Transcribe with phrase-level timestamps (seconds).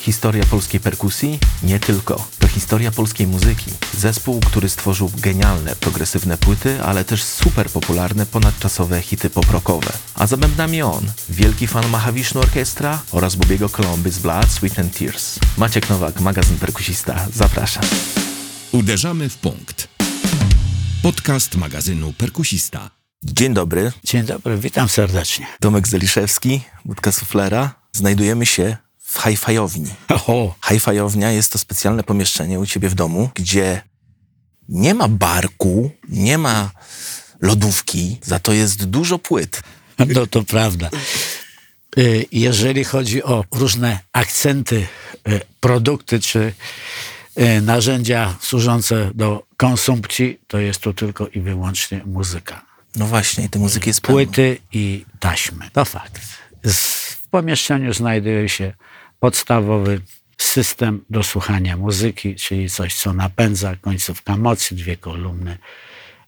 [0.00, 1.38] Historia polskiej perkusji?
[1.62, 2.28] Nie tylko.
[2.38, 3.70] To historia polskiej muzyki.
[3.98, 9.92] Zespół, który stworzył genialne, progresywne płyty, ale też super popularne, ponadczasowe hity poprokowe.
[10.14, 14.98] A za bębnami on, wielki fan Mahavishnu Orkiestra oraz Bobiego Colomby z Blood, Sweet and
[14.98, 15.38] Tears.
[15.56, 17.26] Maciek Nowak, magazyn perkusista.
[17.34, 17.84] Zapraszam.
[18.72, 19.88] Uderzamy w punkt.
[21.02, 22.90] Podcast magazynu Perkusista.
[23.24, 23.92] Dzień dobry.
[24.04, 25.46] Dzień dobry, witam serdecznie.
[25.60, 27.74] Tomek Zeliszewski, Budka Suflera.
[27.92, 28.76] Znajdujemy się
[29.10, 29.90] w hi-fiowni.
[30.68, 33.82] Hi-fiownia jest to specjalne pomieszczenie u ciebie w domu, gdzie
[34.68, 36.70] nie ma barku, nie ma
[37.40, 39.62] lodówki, za to jest dużo płyt.
[40.14, 40.90] no to prawda.
[41.98, 44.86] Y, Jeżeli chodzi o różne akcenty,
[45.28, 46.52] y, produkty czy
[47.40, 52.64] y, narzędzia służące do konsumpcji, to jest tu tylko i wyłącznie muzyka.
[52.96, 54.16] No właśnie, tej muzyki jest pełno.
[54.16, 55.70] Płyty i taśmy.
[55.72, 56.20] To fakt.
[56.66, 58.72] W pomieszczeniu znajduje się
[59.20, 60.00] podstawowy
[60.38, 65.58] system do słuchania muzyki, czyli coś, co napędza końcówka mocy, dwie kolumny.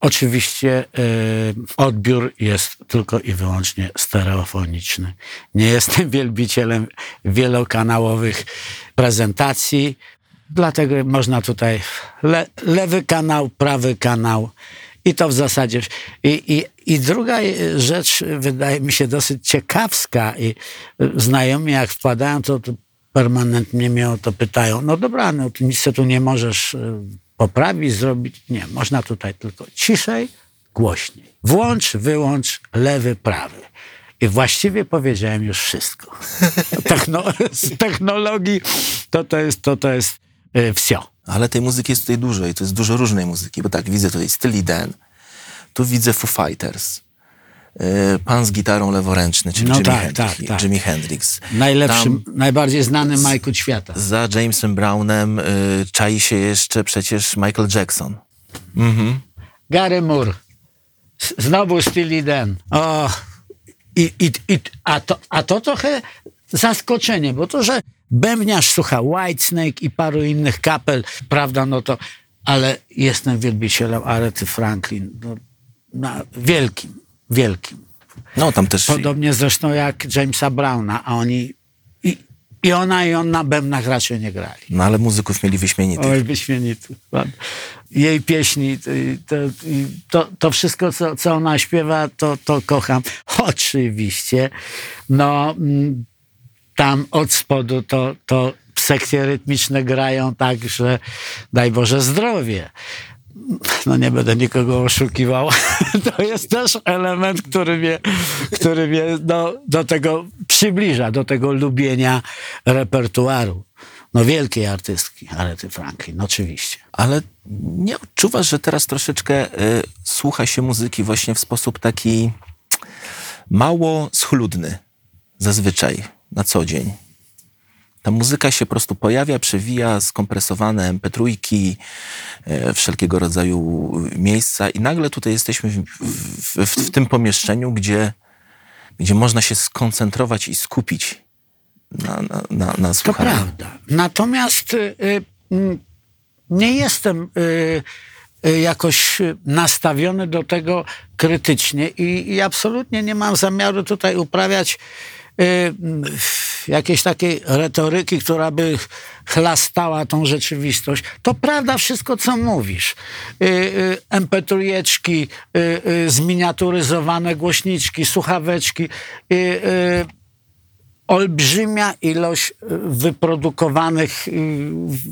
[0.00, 5.12] Oczywiście y, odbiór jest tylko i wyłącznie stereofoniczny.
[5.54, 6.86] Nie jestem wielbicielem
[7.24, 8.44] wielokanałowych
[8.94, 9.98] prezentacji,
[10.50, 11.80] dlatego można tutaj
[12.22, 14.50] le, lewy kanał, prawy kanał
[15.04, 15.80] i to w zasadzie.
[16.22, 17.38] I, i, I druga
[17.76, 20.54] rzecz wydaje mi się dosyć ciekawska i
[21.16, 22.72] znajomi jak wpadają, to, to
[23.12, 24.82] permanentnie mnie o to pytają.
[24.82, 27.02] No dobra, no ty nic tu nie możesz e,
[27.36, 28.42] poprawić, zrobić.
[28.50, 30.28] Nie, można tutaj tylko ciszej,
[30.74, 31.32] głośniej.
[31.44, 33.56] Włącz, wyłącz, lewy, prawy.
[34.20, 36.16] I właściwie powiedziałem już wszystko.
[36.88, 38.60] Techno, z technologii
[39.10, 40.18] to to jest, to, to jest
[40.54, 41.12] e, wsio.
[41.26, 44.10] Ale tej muzyki jest tutaj dużo i to jest dużo różnej muzyki, bo tak, widzę
[44.10, 44.92] tutaj Steely Dan,
[45.72, 47.02] tu widzę Foo Fighters, yy,
[48.24, 50.62] pan z gitarą leworęczny, czyli No Jimi, tak, Hendrix, tak, tak.
[50.62, 51.40] Jimi Hendrix.
[51.52, 53.92] Najlepszym, Tam najbardziej znany Majku świata.
[53.96, 55.44] za Jamesem Brownem yy,
[55.92, 58.16] czai się jeszcze przecież Michael Jackson.
[59.70, 60.32] Gary Moore.
[61.38, 62.56] Znowu Steely Dan.
[62.70, 63.10] O,
[63.96, 66.02] i, i, i, a, to, a to trochę
[66.52, 67.80] zaskoczenie, bo to, że
[68.10, 71.98] bębniarz słucha Whitesnake i paru innych kapel, prawda, no to,
[72.44, 75.10] ale jestem wielbicielem Arety Franklin.
[75.24, 75.34] No,
[75.94, 76.94] na, wielkim,
[77.32, 77.78] wielkim.
[78.36, 81.54] No tam też Podobnie zresztą jak Jamesa Browna, a oni
[82.02, 82.18] i,
[82.62, 84.62] i ona i on na bębnach raczej nie grali.
[84.70, 86.06] No ale muzyków mieli wyśmienitych.
[86.06, 86.94] Oj, wyśmienity.
[87.12, 87.32] ładnie.
[87.90, 93.02] Jej pieśni, y, to, i to, to wszystko, co, co ona śpiewa, to, to kocham.
[93.38, 94.50] Oczywiście,
[95.08, 96.04] no mm,
[96.76, 100.98] tam od spodu to, to sekcje rytmiczne grają tak, że
[101.52, 102.70] daj Boże zdrowie.
[103.86, 105.48] No nie będę nikogo oszukiwał.
[106.16, 107.98] To jest też element, który mnie,
[108.52, 112.22] który mnie do, do tego przybliża, do tego lubienia
[112.66, 113.64] repertuaru.
[114.14, 116.78] No wielkiej artystki, Arety Franklin, oczywiście.
[116.92, 117.22] Ale
[117.62, 122.30] nie odczuwasz, że teraz troszeczkę y, słucha się muzyki właśnie w sposób taki
[123.50, 124.78] mało schludny
[125.38, 126.92] zazwyczaj na co dzień?
[128.02, 131.76] Ta muzyka się po prostu pojawia, przewija, skompresowane mp3,
[132.70, 138.12] y, wszelkiego rodzaju miejsca i nagle tutaj jesteśmy w, w, w, w tym pomieszczeniu, gdzie,
[138.98, 141.22] gdzie można się skoncentrować i skupić
[141.92, 143.30] na, na, na, na To słuchaniu.
[143.30, 143.78] prawda.
[143.88, 145.24] Natomiast y, y,
[146.50, 147.28] nie jestem
[148.46, 150.84] y, jakoś nastawiony do tego
[151.16, 154.78] krytycznie i, i absolutnie nie mam zamiaru tutaj uprawiać
[155.40, 155.74] y,
[156.68, 158.78] jakiejś takiej retoryki, która by
[159.26, 161.04] chlastała tą rzeczywistość.
[161.22, 162.94] To prawda wszystko, co mówisz.
[163.42, 168.88] Y, y, MP3, y, y, zminiaturyzowane głośniczki, słuchaweczki,
[169.32, 170.06] y,
[171.06, 174.28] olbrzymia ilość wyprodukowanych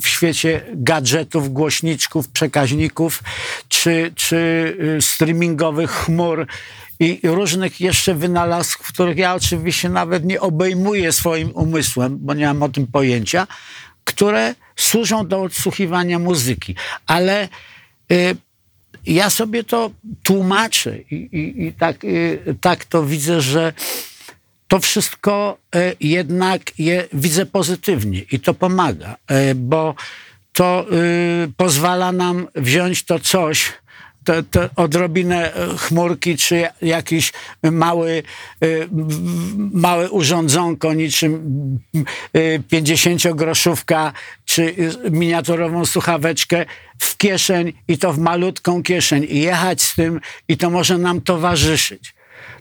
[0.03, 3.23] w świecie gadżetów, głośniczków, przekaźników
[3.69, 6.47] czy, czy streamingowych chmur
[7.01, 12.63] i różnych jeszcze wynalazków, których ja oczywiście nawet nie obejmuję swoim umysłem, bo nie mam
[12.63, 13.47] o tym pojęcia,
[14.05, 16.75] które służą do odsłuchiwania muzyki.
[17.07, 17.49] Ale
[18.13, 18.37] y,
[19.07, 19.91] ja sobie to
[20.23, 23.73] tłumaczę i, i, i tak, y, tak to widzę, że
[24.71, 29.95] to wszystko e, jednak je widzę pozytywnie i to pomaga, e, bo
[30.53, 33.73] to y, pozwala nam wziąć to coś,
[34.25, 37.33] to, to odrobinę e, chmurki, czy ja- jakiś
[37.63, 38.23] mały,
[38.61, 41.79] w- małe urządzonko niczym
[42.37, 44.13] y, 50-groszówka,
[44.45, 46.67] czy y, miniaturową słuchaweczkę
[46.99, 51.21] w kieszeń i to w malutką kieszeń i jechać z tym i to może nam
[51.21, 52.15] towarzyszyć.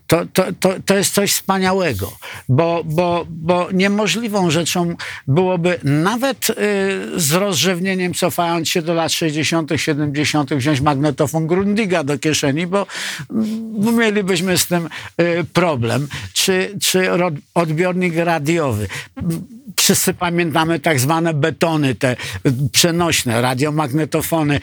[0.09, 2.11] To, to, to, to jest coś wspaniałego,
[2.49, 4.95] bo, bo, bo niemożliwą rzeczą
[5.27, 6.53] byłoby nawet y,
[7.15, 12.87] z rozrzewnieniem, cofając się do lat 60., 70., wziąć magnetofon Grundiga do kieszeni, bo
[13.31, 14.89] mm, mielibyśmy z tym
[15.21, 16.07] y, problem.
[16.33, 17.09] Czy, czy
[17.53, 18.87] odbiornik radiowy.
[19.75, 22.17] Wszyscy pamiętamy tak zwane betony, te y,
[22.71, 24.59] przenośne, radiomagnetofony.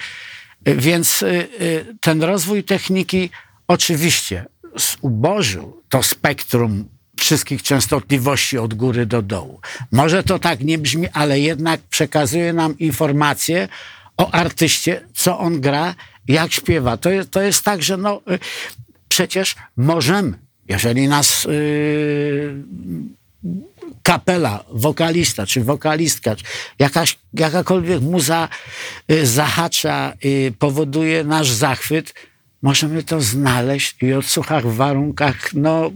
[0.69, 3.31] Y, Więc y, ten rozwój techniki
[3.69, 4.45] oczywiście
[4.79, 9.61] zubożył to spektrum wszystkich częstotliwości od góry do dołu.
[9.93, 13.69] Może to tak nie brzmi, ale jednak przekazuje nam informacje
[14.17, 15.95] o artyście, co on gra,
[16.29, 16.97] jak śpiewa.
[16.97, 18.39] To jest, to jest tak, że no, y,
[19.09, 20.39] przecież możemy,
[20.69, 22.55] jeżeli nas y,
[24.03, 26.45] kapela, wokalista czy wokalistka, czy
[26.79, 28.49] jakaś, jakakolwiek muza
[29.11, 32.15] y, zahacza, y, powoduje nasz zachwyt,
[32.67, 35.91] możemy to znaleźć i odsłuchać w warunkach no,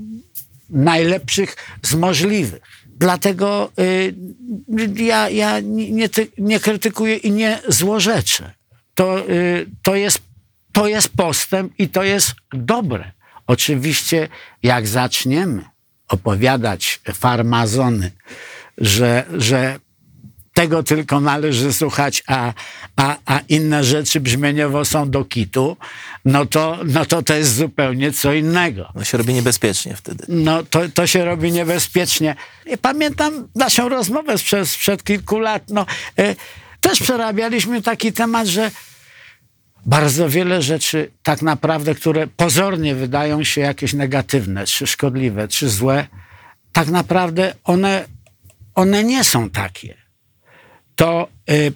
[0.70, 2.62] najlepszych z możliwych.
[2.87, 4.14] Dlatego y,
[4.96, 8.52] ja, ja nie, nie, ty- nie krytykuję i nie złorzeczę.
[8.94, 10.22] To, y, to, jest,
[10.72, 13.12] to jest postęp i to jest dobre.
[13.46, 14.28] Oczywiście,
[14.62, 15.64] jak zaczniemy
[16.08, 18.11] opowiadać farmazony,
[18.78, 19.81] że, że
[20.61, 22.53] tego tylko należy słuchać, a,
[22.97, 25.77] a, a inne rzeczy brzmieniowo są do kitu,
[26.25, 28.93] no to, no to to jest zupełnie co innego.
[28.95, 30.25] No się robi niebezpiecznie wtedy.
[30.29, 32.37] No to, to się robi niebezpiecznie.
[32.67, 35.62] I pamiętam naszą rozmowę sprzed, sprzed kilku lat.
[35.69, 35.87] No,
[36.19, 36.37] e,
[36.81, 38.71] też przerabialiśmy taki temat, że
[39.87, 46.06] bardzo wiele rzeczy tak naprawdę, które pozornie wydają się jakieś negatywne, czy szkodliwe, czy złe,
[46.73, 48.05] tak naprawdę one,
[48.75, 50.00] one nie są takie.
[51.00, 51.73] To y,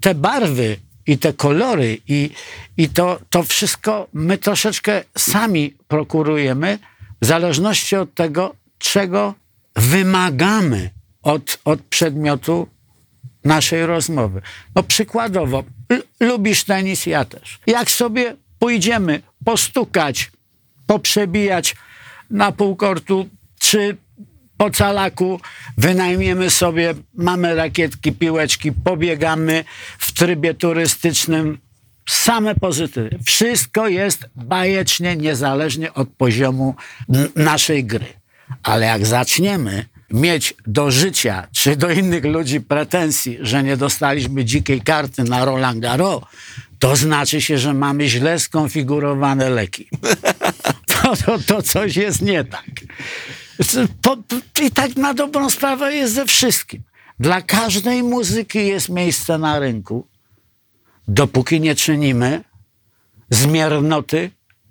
[0.00, 0.76] te barwy
[1.06, 2.30] i te kolory i,
[2.76, 6.78] i to, to wszystko my troszeczkę sami prokurujemy
[7.22, 9.34] w zależności od tego, czego
[9.76, 10.90] wymagamy
[11.22, 12.68] od, od przedmiotu
[13.44, 14.42] naszej rozmowy.
[14.74, 15.64] No przykładowo,
[16.20, 17.58] lubisz tenis, ja też.
[17.66, 20.30] Jak sobie pójdziemy postukać,
[20.86, 21.76] poprzebijać
[22.30, 23.96] na półkortu, czy
[24.56, 25.40] po calaku
[25.78, 29.64] wynajmiemy sobie, mamy rakietki, piłeczki, pobiegamy
[29.98, 31.58] w trybie turystycznym,
[32.08, 33.18] same pozytywy.
[33.24, 36.74] Wszystko jest bajecznie, niezależnie od poziomu
[37.36, 38.06] naszej gry.
[38.62, 44.80] Ale jak zaczniemy mieć do życia czy do innych ludzi pretensji, że nie dostaliśmy dzikiej
[44.80, 46.22] karty na Roland Garros,
[46.78, 49.88] to znaczy się, że mamy źle skonfigurowane leki.
[51.02, 52.70] To, to, to coś jest nie tak.
[54.02, 54.16] Po,
[54.62, 56.82] I tak na dobrą sprawę jest ze wszystkim.
[57.20, 60.06] Dla każdej muzyki jest miejsce na rynku,
[61.08, 62.44] dopóki nie czynimy
[63.30, 64.30] z miernoty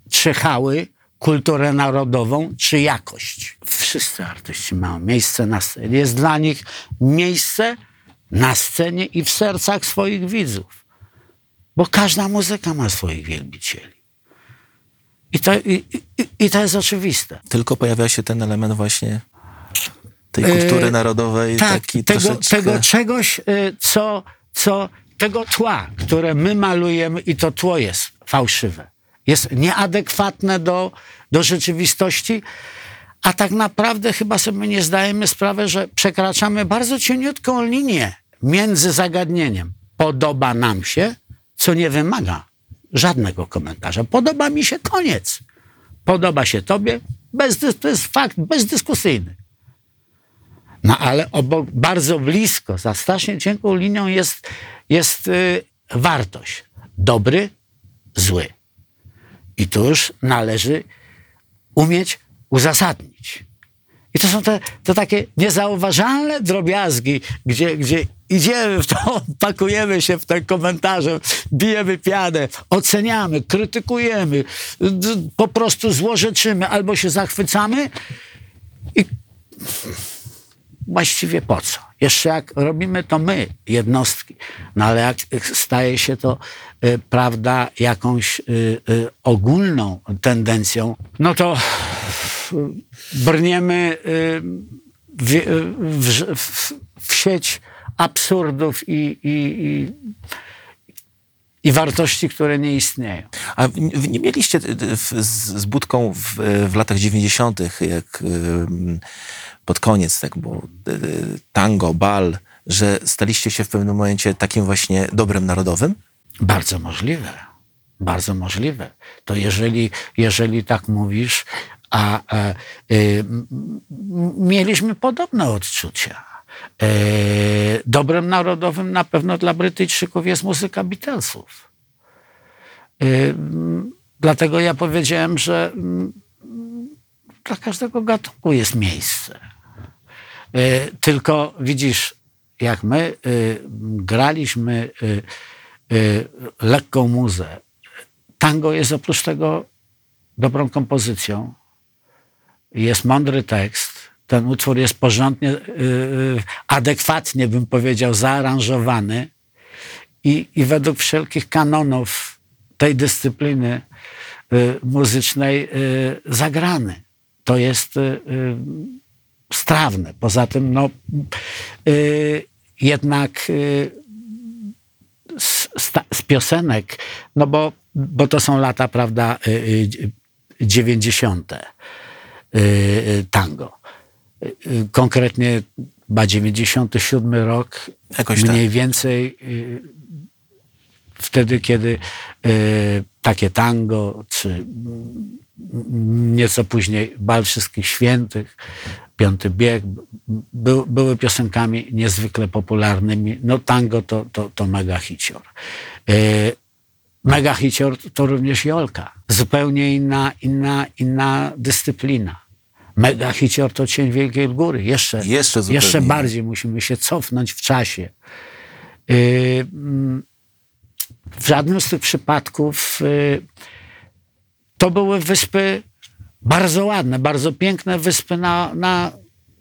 [0.09, 0.87] czy chały
[1.19, 3.57] kulturę narodową czy jakość.
[3.65, 5.97] Wszyscy artyści mają miejsce na scenie.
[5.97, 6.63] Jest dla nich
[7.01, 7.77] miejsce
[8.31, 10.85] na scenie i w sercach swoich widzów.
[11.75, 13.94] Bo każda muzyka ma swoich wielbicieli.
[15.31, 15.83] I to, i,
[16.17, 17.39] i, i to jest oczywiste.
[17.49, 19.21] Tylko pojawia się ten element właśnie
[20.31, 21.57] tej kultury E, narodowej.
[21.57, 22.55] tak, taki tego, troszeczkę...
[22.57, 24.23] tego czegoś, y, co,
[24.53, 28.91] co, tego tła, które my malujemy i to tło jest fałszywe.
[29.27, 30.91] Jest nieadekwatne do,
[31.31, 32.41] do rzeczywistości,
[33.23, 39.73] a tak naprawdę chyba sobie nie zdajemy sprawy, że przekraczamy bardzo cieniutką linię między zagadnieniem
[39.97, 41.15] podoba nam się,
[41.55, 42.45] co nie wymaga
[42.95, 44.03] żadnego komentarza.
[44.03, 45.39] Podoba mi się, koniec.
[46.05, 46.99] Podoba się tobie,
[47.33, 49.35] bez, to jest fakt bezdyskusyjny.
[50.83, 54.49] No ale obok, bardzo blisko, za strasznie cienką linią jest,
[54.89, 55.61] jest y,
[55.91, 56.63] wartość.
[56.97, 57.49] Dobry,
[58.15, 58.47] zły.
[59.57, 60.83] I tu już należy
[61.75, 63.43] umieć uzasadnić.
[64.13, 70.19] I to są te, te takie niezauważalne drobiazgi, gdzie, gdzie idziemy w to, pakujemy się
[70.19, 71.19] w te komentarze,
[71.53, 74.43] bijemy pianę, oceniamy, krytykujemy,
[75.35, 77.89] po prostu złorzeczymy albo się zachwycamy
[78.95, 79.05] i
[80.87, 81.79] właściwie po co?
[82.01, 84.35] Jeszcze jak robimy to my, jednostki,
[84.75, 86.37] no ale jak staje się to,
[86.85, 88.43] y, prawda, jakąś y,
[88.89, 91.57] y, ogólną tendencją, no to
[93.13, 93.97] brniemy
[95.17, 95.31] w,
[95.99, 97.61] w, w, w sieć
[97.97, 99.93] absurdów i, i, i,
[101.63, 103.23] i wartości, które nie istnieją.
[103.55, 103.67] A
[104.09, 106.35] nie mieliście y, w, z, Budką w,
[106.69, 108.99] w latach 90., jak ym,
[109.65, 112.37] pod koniec, tak było y, tango, bal,
[112.67, 115.95] że staliście się w pewnym momencie takim właśnie dobrem narodowym?
[116.41, 117.33] Bardzo możliwe.
[117.99, 118.89] Bardzo możliwe.
[119.25, 121.45] To jeżeli, jeżeli tak mówisz,
[121.89, 122.55] a e,
[122.91, 123.25] y,
[124.37, 126.34] mieliśmy podobne odczucia.
[126.81, 126.87] E,
[127.85, 131.71] dobrem narodowym na pewno dla Brytyjczyków jest muzyka Beatlesów.
[133.01, 133.05] E,
[134.19, 136.13] dlatego ja powiedziałem, że mm,
[137.43, 139.39] dla każdego gatunku jest miejsce.
[140.53, 142.15] E, Tylko widzisz,
[142.61, 143.13] jak my
[143.81, 144.89] graliśmy
[146.61, 147.61] lekką muzę,
[148.37, 149.65] tango jest oprócz tego
[150.37, 151.53] dobrą kompozycją,
[152.71, 153.94] jest mądry tekst,
[154.27, 159.27] ten utwór jest porządnie, y, y, adekwatnie bym powiedział, zaaranżowany
[160.23, 162.39] i, i według wszelkich kanonów
[162.77, 163.81] tej dyscypliny
[164.53, 165.69] y, muzycznej
[166.25, 167.01] zagrany.
[167.43, 167.93] To jest
[169.53, 170.13] strawne.
[170.19, 170.89] Poza tym, no,
[172.81, 173.51] jednak
[175.37, 175.67] z,
[176.13, 176.97] z, piosenek,
[177.35, 179.37] no bo, bo to są lata, prawda,
[180.61, 181.53] 90.
[182.55, 183.84] y, tango.
[184.91, 185.61] Konkretnie
[186.07, 188.51] chyba 97 rok, Jakoś tak.
[188.51, 189.81] mniej więcej y,
[191.13, 191.97] wtedy, kiedy
[192.45, 194.65] y, takie tango, czy
[196.31, 198.57] nieco później Bal Wszystkich Świętych,
[199.17, 199.83] Piąty Bieg,
[200.53, 203.39] by, były piosenkami niezwykle popularnymi.
[203.43, 205.41] No tango to, to, to mega hicior.
[206.09, 206.55] Y,
[207.23, 209.11] mega hicior to również Jolka.
[209.29, 212.44] Zupełnie inna, inna, inna dyscyplina.
[212.95, 214.83] Mega hicior to Cień Wielkiej Góry.
[214.83, 218.09] Jeszcze, Jeszcze jeszcze bardziej musimy się cofnąć w czasie.
[219.11, 220.23] Y, mm,
[221.39, 223.41] w żadnym z tych przypadków y,
[224.77, 225.83] to były wyspy
[226.41, 229.11] bardzo ładne, bardzo piękne wyspy na, na,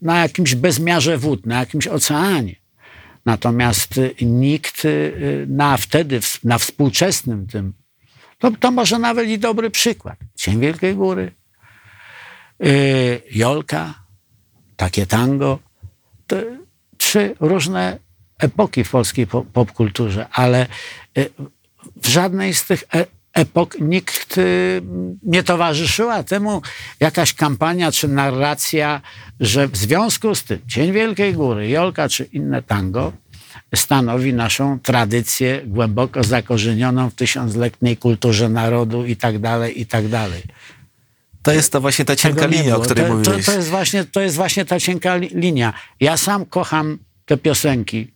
[0.02, 2.56] na jakimś bezmiarze wód, na jakimś oceanie.
[3.26, 4.82] Natomiast y, nikt
[5.46, 7.72] na wtedy, na współczesnym tym,
[8.38, 10.18] to, to może nawet i dobry przykład.
[10.34, 11.32] Cień Wielkiej Góry,
[12.64, 13.94] y, Jolka,
[14.76, 15.58] takie tango.
[16.26, 16.36] To
[16.98, 17.98] trzy różne
[18.38, 20.66] epoki w polskiej po- popkulturze, ale
[21.18, 21.30] y,
[21.96, 24.40] w żadnej z tych e- epok nikt
[25.22, 26.62] nie towarzyszyła temu
[27.00, 29.00] jakaś kampania czy narracja,
[29.40, 33.12] że w związku z tym Cień Wielkiej Góry, Jolka czy inne tango
[33.74, 40.42] stanowi naszą tradycję głęboko zakorzenioną w tysiącletniej kulturze narodu i tak dalej, i tak dalej.
[41.44, 43.46] To jest to właśnie ta cienka linia, o której to, to, mówiłeś.
[43.46, 45.72] to, jest właśnie, to jest właśnie ta cienka li- linia.
[46.00, 48.14] Ja sam kocham te piosenki.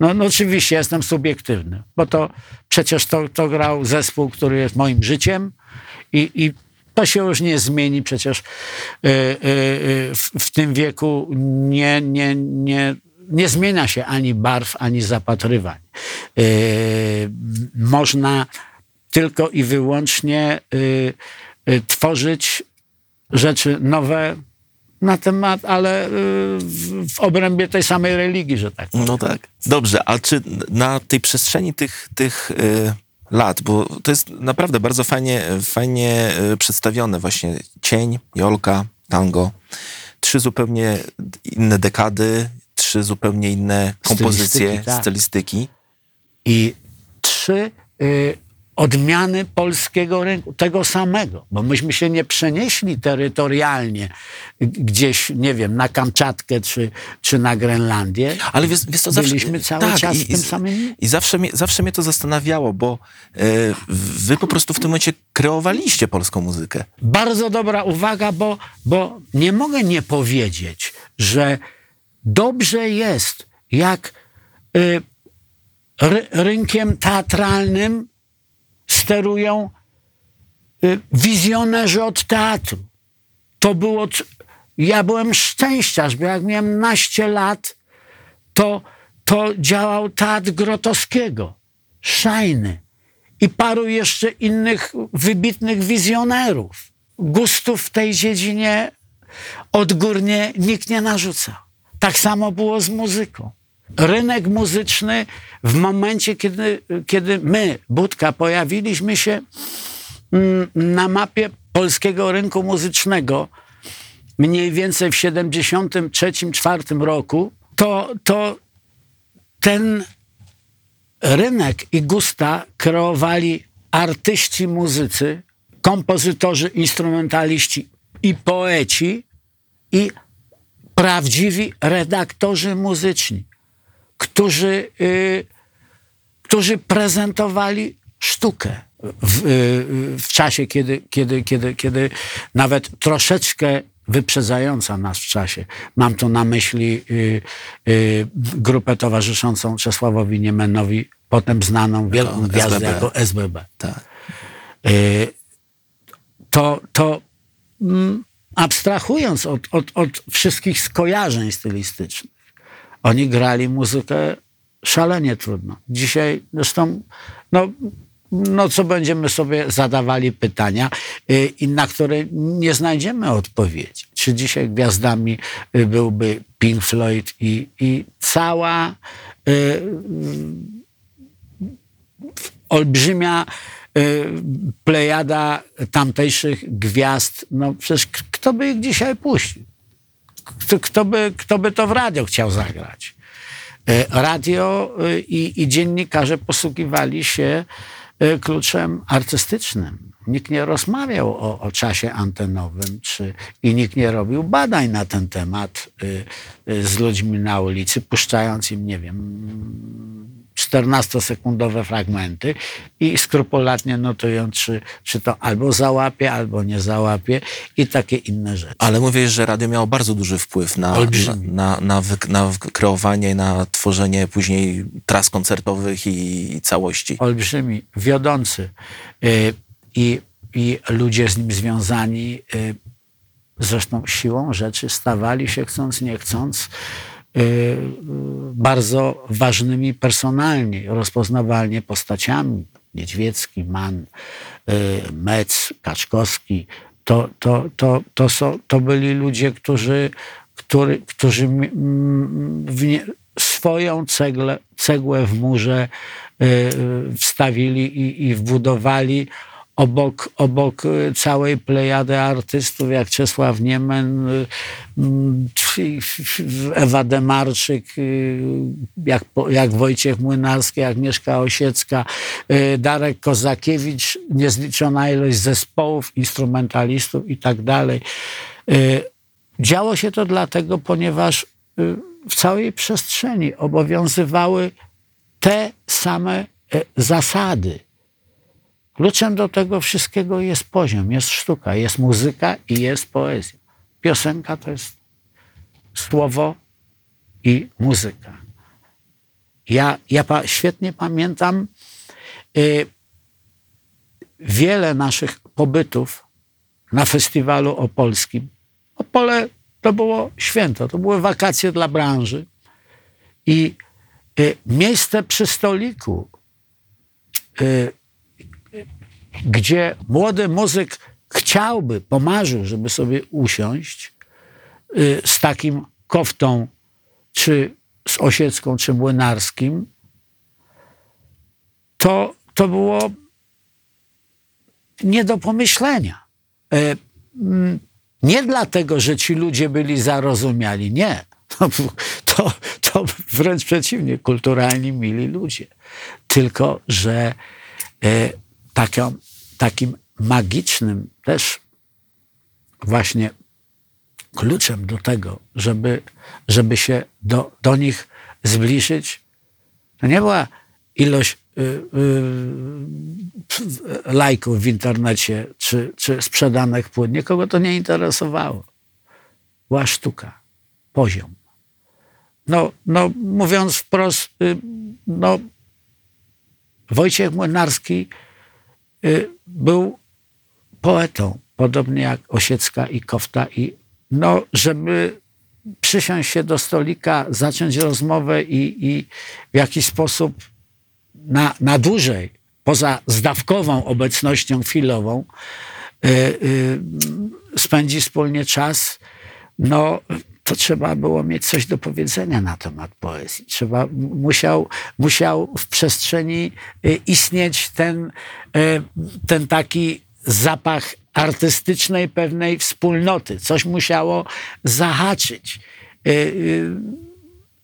[0.00, 2.30] No, no oczywiście jestem subiektywny, bo to
[2.68, 5.52] przecież to, to grał zespół, który jest moim życiem
[6.12, 6.52] i, i
[6.94, 8.02] to się już nie zmieni.
[8.02, 8.42] Przecież y,
[9.08, 9.08] y,
[9.44, 11.28] y, w, w tym wieku
[11.68, 12.94] nie, nie, nie,
[13.28, 15.78] nie zmienia się ani barw, ani zapatrywań.
[16.38, 17.30] Y,
[17.74, 18.46] można
[19.10, 21.14] tylko i wyłącznie y,
[21.68, 22.62] y, tworzyć
[23.32, 24.36] rzeczy nowe
[25.02, 26.10] na temat, ale y,
[27.14, 29.06] w, obrębie tej samej religii, że tak powiem.
[29.06, 29.48] No tak.
[29.66, 32.92] Dobrze, a czy na tej przestrzeni tych, tych y,
[33.30, 39.50] lat, bo to jest naprawdę bardzo fajnie, fajnie y, przedstawione właśnie cień, Jolka, tango,
[40.20, 40.98] trzy zupełnie
[41.44, 45.00] inne dekady, trzy zupełnie inne kompozycje, Stylistyki, tak.
[45.00, 45.68] stylistyki.
[46.44, 46.74] I
[47.20, 47.70] trzy
[48.02, 48.38] y,
[48.80, 54.08] odmiany polskiego rynku, tego samego, bo myśmy się nie przenieśli terytorialnie
[54.60, 58.36] gdzieś, nie wiem, na Kamczatkę czy, czy na Grenlandię.
[58.52, 59.28] Ale wiesz, wiesz co, zawsze...
[59.28, 60.94] Byliśmy cały czas w tym samym...
[60.98, 62.98] I zawsze mnie, zawsze mnie to zastanawiało, bo
[63.36, 63.40] e,
[63.88, 66.84] wy po prostu w tym momencie kreowaliście polską muzykę.
[67.02, 71.58] Bardzo dobra uwaga, bo, bo nie mogę nie powiedzieć, że
[72.24, 74.12] dobrze jest, jak
[74.76, 75.02] y,
[76.00, 78.09] ry, rynkiem teatralnym
[79.00, 79.70] sterują
[80.84, 82.78] y, wizjonerzy od teatru.
[83.58, 84.08] To było.
[84.78, 87.76] Ja byłem szczęściarz, bo jak miałem naście lat,
[88.54, 88.82] to,
[89.24, 91.54] to działał teatr Grotowskiego,
[92.00, 92.80] Szajny
[93.40, 96.92] i paru jeszcze innych wybitnych wizjonerów.
[97.18, 98.92] Gustów w tej dziedzinie
[99.72, 101.54] odgórnie nikt nie narzucał.
[101.98, 103.50] Tak samo było z muzyką.
[103.96, 105.26] Rynek muzyczny
[105.64, 109.40] w momencie, kiedy, kiedy my, Budka, pojawiliśmy się
[110.32, 113.48] mm, na mapie polskiego rynku muzycznego
[114.38, 118.56] mniej więcej w 73-4 roku, to, to
[119.60, 120.04] ten
[121.22, 125.42] rynek i gusta kreowali artyści, muzycy,
[125.80, 127.88] kompozytorzy, instrumentaliści
[128.22, 129.26] i poeci
[129.92, 130.10] i
[130.94, 133.44] prawdziwi redaktorzy muzyczni,
[134.20, 135.46] którzy, y,
[136.42, 138.80] którzy prezentowali sztukę.
[139.22, 142.10] w, y, w czasie, kiedy, kiedy, kiedy, kiedy
[142.54, 145.64] nawet troszeczkę wyprzedzająca nas w czasie.
[145.96, 147.42] Mam tu na myśli y,
[147.88, 152.94] y, grupę towarzyszącą Czesławowi Niemenowi, potem znaną wielką gwiazdę SBB.
[152.94, 153.64] jako SBB.
[153.78, 154.04] Tak.
[154.86, 155.28] Y,
[156.50, 157.20] to, to
[157.80, 158.24] mm,
[158.54, 162.32] abstrahując od, od, od wszystkich skojarzeń stylistycznych,
[163.02, 164.36] oni grali muzykę
[164.84, 165.76] szalenie trudno.
[165.88, 167.00] Dzisiaj zresztą,
[167.52, 167.68] no,
[168.32, 170.90] no co będziemy sobie zadawali pytania,
[171.30, 174.04] y, i na które nie znajdziemy odpowiedzi.
[174.14, 175.38] Czy dzisiaj gwiazdami
[175.76, 178.94] y, byłby Pink Floyd i, i cała
[179.48, 179.82] y,
[182.68, 183.46] olbrzymia
[183.98, 184.24] y,
[184.84, 189.69] plejada tamtejszych gwiazd, no przecież kto by ich dzisiaj puścił?
[190.58, 193.14] Kto, kto, by, kto by to w radio chciał zagrać?
[193.90, 197.64] Y, Radio y, i, i dziennikarze posługiwali się
[198.22, 200.10] y, kluczem artystycznym.
[200.26, 205.28] Nikt nie rozmawiał o, o czasie antenowym, czy, i nikt nie robił badań na ten
[205.28, 206.24] temat y,
[206.68, 209.16] y, z ludźmi na ulicy, puszczając im, nie wiem,
[210.68, 212.54] 14-sekundowe fragmenty
[213.00, 217.40] i skrupulatnie notując, czy, czy to albo załapie, albo nie załapie
[217.76, 218.74] i takie inne rzeczy.
[218.78, 223.34] Ale mówisz, że radio miało bardzo duży wpływ na, na, na, na, wy, na kreowanie,
[223.34, 227.16] na tworzenie później tras koncertowych i, i całości.
[227.18, 228.70] Olbrzymi, wiodący
[229.24, 229.54] y,
[229.94, 230.20] i,
[230.54, 232.74] i ludzie z nim związani y,
[233.58, 236.68] zresztą siłą rzeczy stawali się chcąc, nie chcąc
[238.52, 242.66] bardzo ważnymi personalnie, rozpoznawalnie postaciami.
[242.94, 244.06] Niedźwiecki, Mann,
[244.70, 246.66] y, Metz, Kaczkowski.
[247.04, 250.10] To, to, to, to, to byli ludzie, którzy,
[250.54, 253.06] który, którzy mm, wnie,
[253.38, 255.88] swoją cegle, cegłę w murze
[256.42, 259.26] y, y, wstawili i, i wbudowali
[259.80, 264.46] obok, obok y, całej plejady artystów, jak Czesław Niemen, y,
[264.98, 265.48] mm,
[266.74, 268.40] Ewa Demarczyk, y,
[269.06, 272.04] jak, jak Wojciech Młynarski, jak Mieszka Osiecka,
[272.78, 278.00] Darek Kozakiewicz, niezliczona ilość zespołów, instrumentalistów i tak dalej.
[279.60, 281.46] Działo się to dlatego, ponieważ
[282.28, 284.70] w całej przestrzeni obowiązywały
[285.40, 287.89] te same e, zasady.
[288.94, 293.58] Kluczem do tego wszystkiego jest poziom, jest sztuka, jest muzyka i jest poezja.
[294.00, 294.96] Piosenka to jest
[295.94, 296.54] słowo
[297.44, 298.36] i muzyka.
[299.68, 301.66] Ja, ja pa, świetnie pamiętam
[302.58, 302.86] y,
[304.38, 306.24] wiele naszych pobytów
[306.92, 308.48] na festiwalu opolskim.
[308.96, 309.48] Opole
[309.80, 312.46] to było święto, to były wakacje dla branży.
[313.46, 313.74] I
[314.40, 316.28] y, miejsce przy stoliku,
[317.60, 317.92] y,
[319.44, 320.98] gdzie młody muzyk
[321.34, 324.12] chciałby, pomarzył, żeby sobie usiąść
[324.96, 326.66] y, z takim koftą,
[327.32, 327.74] czy
[328.08, 329.86] z osiecką, czy młynarskim,
[331.96, 333.10] to, to było
[335.04, 336.24] nie do pomyślenia.
[336.72, 336.96] E,
[337.40, 337.78] mm,
[338.22, 341.24] Nie dlatego, że ci ludzie byli zarozumiali, nie.
[341.58, 341.68] To,
[342.24, 345.66] to, to wręcz przeciwnie, kulturalni, mili ludzie.
[346.26, 347.34] Tylko, że
[348.04, 348.32] e,
[348.80, 349.14] taką,
[349.58, 351.60] takim magicznym też
[352.82, 353.30] właśnie
[354.36, 356.02] kluczem do tego, żeby,
[356.48, 358.08] żeby się do, do nich
[358.44, 359.20] zbliżyć,
[359.98, 360.46] to nie była
[360.94, 361.82] ilość y, y,
[364.04, 367.12] lajków w internecie czy, czy sprzedanych płyt.
[367.12, 368.64] Nikogo to nie interesowało.
[369.68, 370.40] Była sztuka,
[370.92, 371.34] poziom.
[372.46, 374.56] No, no mówiąc wprost, y,
[375.06, 375.38] no,
[376.90, 378.08] Wojciech Młynarski
[379.46, 379.98] był
[380.80, 383.46] poetą, podobnie jak Osiecka i Kofta.
[383.56, 383.74] I
[384.10, 385.20] no, żeby
[385.80, 389.06] przysiąść się do stolika, zacząć rozmowę i, i
[389.52, 390.32] w jakiś sposób
[391.14, 392.32] na, na dłużej,
[392.64, 395.24] poza zdawkową obecnością chwilową,
[396.04, 396.80] y, y,
[397.58, 398.98] spędzi wspólnie czas,
[399.58, 400.00] no
[400.50, 403.44] to trzeba było mieć coś do powiedzenia na temat poezji.
[403.46, 406.52] Trzeba, musiał, musiał w przestrzeni
[406.84, 408.12] y, istnieć ten,
[408.56, 408.82] y,
[409.26, 413.40] ten taki zapach artystycznej pewnej wspólnoty.
[413.40, 414.24] Coś musiało
[414.64, 415.60] zahaczyć.
[416.06, 416.70] Y,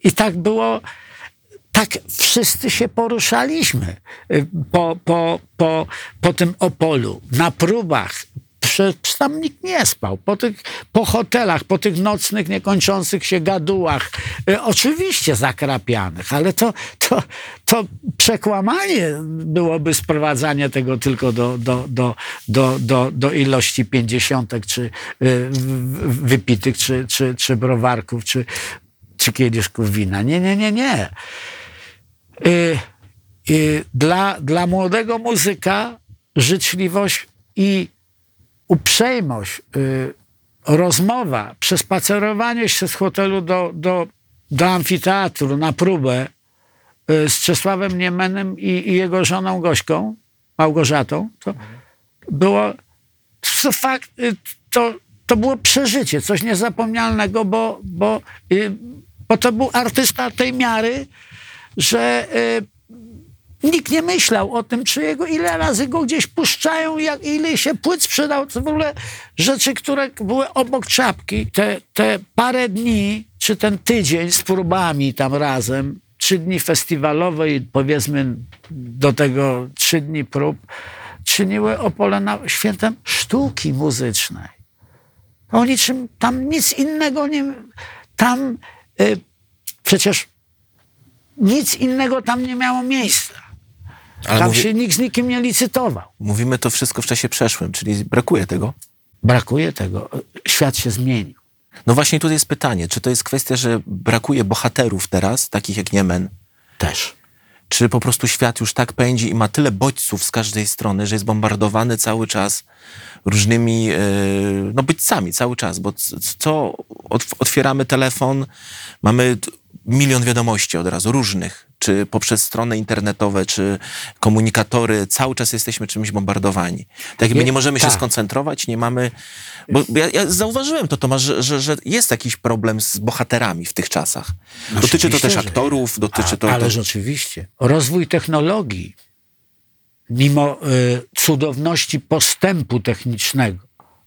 [0.04, 0.80] I tak było,
[1.72, 3.96] tak wszyscy się poruszaliśmy
[4.72, 5.86] po, po, po,
[6.20, 8.26] po tym Opolu, na próbach,
[8.76, 10.16] przecież tam nikt nie spał.
[10.16, 10.62] Po, tych,
[10.92, 14.10] po hotelach, po tych nocnych, niekończących się gadułach,
[14.50, 17.22] y, oczywiście zakrapianych, ale to, to,
[17.64, 17.84] to
[18.16, 22.14] przekłamanie byłoby sprowadzanie tego tylko do, do, do,
[22.48, 24.90] do, do, do ilości pięćdziesiątek, czy
[25.22, 25.48] y,
[26.02, 28.44] wypitych, czy, czy, czy browarków, czy,
[29.16, 30.22] czy kieliszków wina.
[30.22, 31.10] Nie, nie, nie, nie.
[32.46, 32.78] Y,
[33.94, 35.98] dla, dla młodego muzyka
[36.36, 37.88] życzliwość i
[38.68, 40.14] uprzejmość, y,
[40.66, 44.06] rozmowa, przespacerowanie się z hotelu do, do,
[44.50, 46.26] do amfiteatru na próbę
[47.10, 50.16] y, z Czesławem Niemenem i, i jego żoną Gośką,
[50.58, 51.54] Małgorzatą, to
[52.30, 52.72] było
[53.62, 54.36] to y,
[54.70, 54.94] to,
[55.26, 58.20] to było przeżycie, coś niezapomnialnego, bo, bo,
[59.28, 61.06] bo to był artysta tej miary,
[61.76, 62.28] że
[63.62, 67.74] nikt nie myślał o tym, czy jego, ile razy go gdzieś puszczają, jak, ile się
[67.74, 68.46] płyt sprzedał.
[68.46, 68.94] To w ogóle
[69.36, 71.46] rzeczy, które były obok czapki.
[71.50, 77.60] Te, te parę dni, czy ten tydzień z próbami tam razem, trzy dni festiwalowe i
[77.60, 78.36] powiedzmy
[78.70, 80.56] do tego trzy dni prób,
[81.24, 84.48] czyniły Opole na świętem sztuki muzycznej.
[85.52, 87.54] O niczym, tam nic innego nie...
[88.16, 88.58] Tam
[89.00, 89.18] y,
[89.82, 90.28] przecież
[91.36, 93.45] nic innego tam nie miało miejsca.
[94.28, 96.04] Ale tam mówi, się nikt z nikim nie licytował.
[96.20, 98.72] mówimy to wszystko w czasie przeszłym, czyli brakuje tego.
[99.22, 100.10] Brakuje tego.
[100.48, 101.34] Świat się zmienił.
[101.86, 105.92] No właśnie tutaj jest pytanie, czy to jest kwestia, że brakuje bohaterów teraz, takich jak
[105.92, 106.28] Niemen,
[106.78, 107.14] Też.
[107.68, 111.14] czy po prostu świat już tak pędzi i ma tyle bodźców z każdej strony, że
[111.14, 112.64] jest bombardowany cały czas
[113.24, 113.98] różnymi e,
[114.74, 115.92] no bodźcami, cały czas, bo
[116.38, 116.74] co
[117.10, 118.46] otw- otwieramy telefon,
[119.02, 119.36] mamy
[119.86, 123.78] milion wiadomości od razu, różnych, czy poprzez strony internetowe, czy
[124.20, 126.86] komunikatory, cały czas jesteśmy czymś bombardowani.
[127.16, 127.94] Tak Je- nie możemy się tak.
[127.94, 129.10] skoncentrować, nie mamy...
[129.68, 133.72] Bo ja, ja zauważyłem to, Tomasz, że, że, że jest jakiś problem z bohaterami w
[133.72, 134.30] tych czasach.
[134.72, 136.52] Dotyczy to też że aktorów, dotyczy A, to...
[136.52, 136.70] ale to...
[136.70, 137.46] rzeczywiście.
[137.60, 138.94] Rozwój technologii,
[140.10, 143.65] mimo y, cudowności postępu technicznego,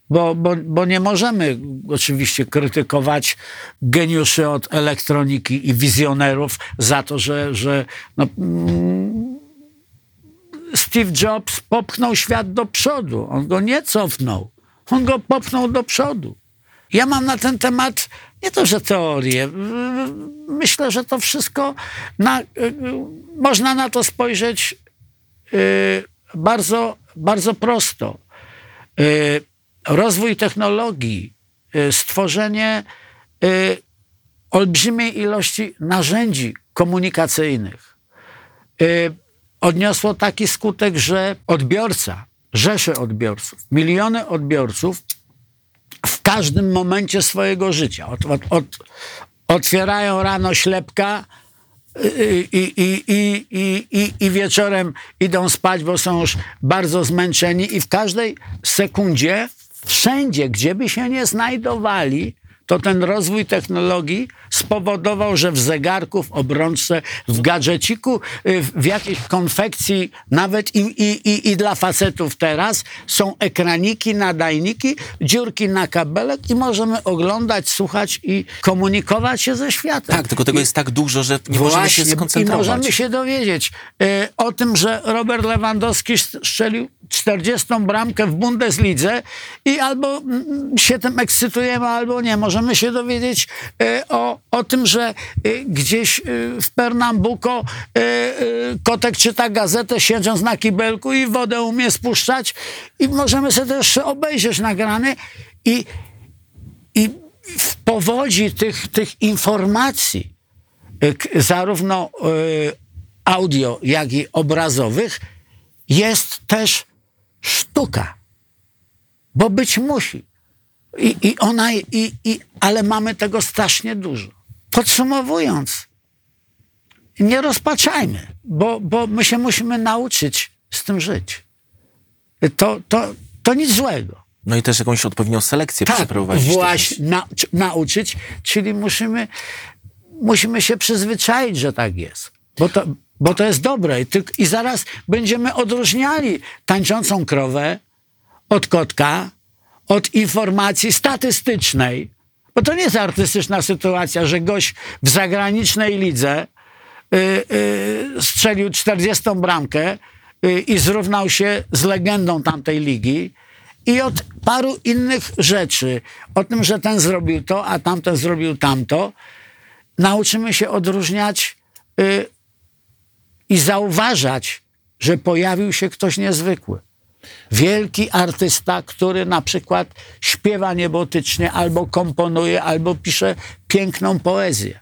[0.10, 1.58] bo, bo, bo nie możemy
[1.90, 3.38] oczywiście krytykować
[3.82, 7.86] geniuszy od elektroniki i wizjonerów za to, że, że
[8.18, 9.40] no, mm,
[10.76, 13.28] Steve Jobs popchnął świat do przodu.
[13.32, 14.52] On go nie cofnął.
[14.92, 16.36] On go popchnął do przodu.
[16.94, 18.10] Ja mam na ten temat
[18.44, 19.50] nie to, że teorię.
[20.48, 21.76] Myślę, że to wszystko
[22.20, 22.74] na, y, y,
[23.36, 24.76] można na to spojrzeć
[25.54, 28.18] y, bardzo, bardzo prosto.
[29.88, 31.34] Rozwój technologii,
[31.76, 32.84] y, stworzenie
[33.44, 33.78] y,
[34.52, 37.98] olbrzymiej ilości narzędzi komunikacyjnych
[38.82, 39.16] y,
[39.62, 45.04] odniosło taki skutek, że odbiorca, rzesze odbiorców, miliony odbiorców
[46.06, 48.08] w każdym momencie swojego życia.
[48.08, 48.66] Od, od, od,
[49.48, 51.26] otwierają rano ślepka
[52.20, 57.82] i, i, i, i, i, i wieczorem idą spać, bo są już bardzo zmęczeni i
[57.82, 59.50] w każdej sekundzie,
[59.86, 62.36] wszędzie, gdzie by się nie znajdowali,
[62.70, 69.20] to ten rozwój technologii spowodował, że w zegarku, w obrączce, w gadżeciku, y, w jakiejś
[69.20, 76.50] konfekcji, nawet i, i, i, i dla facetów teraz, są ekraniki, nadajniki, dziurki na kabelek
[76.50, 80.16] i możemy oglądać, słuchać i komunikować się ze światem.
[80.16, 82.68] Tak, tylko tego jest tak dużo, że nie możemy się Właśnie, skoncentrować.
[82.68, 89.24] I możemy się dowiedzieć e, o tym, że Robert Lewandowski strzelił 40 bramkę w Bundeslidze
[89.66, 92.38] i albo mm, się tym ekscytujemy, albo nie.
[92.38, 93.48] Możemy się dowiedzieć
[93.82, 95.16] e, o, o tym, że e,
[95.66, 96.24] gdzieś e,
[96.62, 97.64] w Pernambuco
[98.84, 102.56] kotek czyta gazetę siedząc na kibelku i wodę umie spuszczać
[103.00, 105.16] i możemy sobie też obejrzeć nagrane
[105.66, 105.86] i,
[106.96, 107.10] i
[107.58, 110.34] w powodzi tych, tych informacji
[111.36, 112.10] zarówno
[113.26, 115.20] audio, jak i obrazowych,
[115.90, 116.86] jest też
[117.42, 118.18] sztuka.
[119.36, 120.29] Bo być musi.
[120.98, 124.28] I, i ona, i, i, ale mamy tego strasznie dużo.
[124.72, 125.88] Podsumowując,
[127.20, 131.44] nie rozpaczajmy, bo, bo my się musimy nauczyć z tym żyć.
[132.58, 136.54] To, to, to nic złego No i też jakąś odpowiednią selekcję tak, przeprowadzić.
[136.54, 139.28] właśnie na, czy- nauczyć, czyli musimy,
[140.22, 142.32] musimy się przyzwyczaić, że tak jest.
[142.58, 142.84] Bo to,
[143.20, 144.02] bo to jest dobre.
[144.02, 147.80] I, tyk- I zaraz będziemy odróżniali tańczącą krowę
[148.50, 149.32] od kotka,
[149.90, 152.10] od informacji statystycznej.
[152.56, 156.48] Bo to nie jest artystyczna sytuacja, że gość w zagranicznej lidze
[157.14, 157.18] y,
[158.18, 159.98] y, strzelił 40 bramkę
[160.46, 163.34] y, i zrównał się z legendą tamtej ligi
[163.86, 164.14] i od
[164.46, 166.02] paru innych rzeczy.
[166.36, 169.14] O tym, że ten zrobił to, a tamten zrobił tamto.
[169.98, 171.58] Nauczymy się odróżniać
[172.00, 172.26] y,
[173.50, 174.64] i zauważać,
[175.00, 176.80] że pojawił się ktoś niezwykły.
[177.52, 179.88] Wielki artysta, który na przykład
[180.22, 183.36] śpiewa niebotycznie, albo komponuje, albo pisze
[183.68, 184.80] piękną poezję.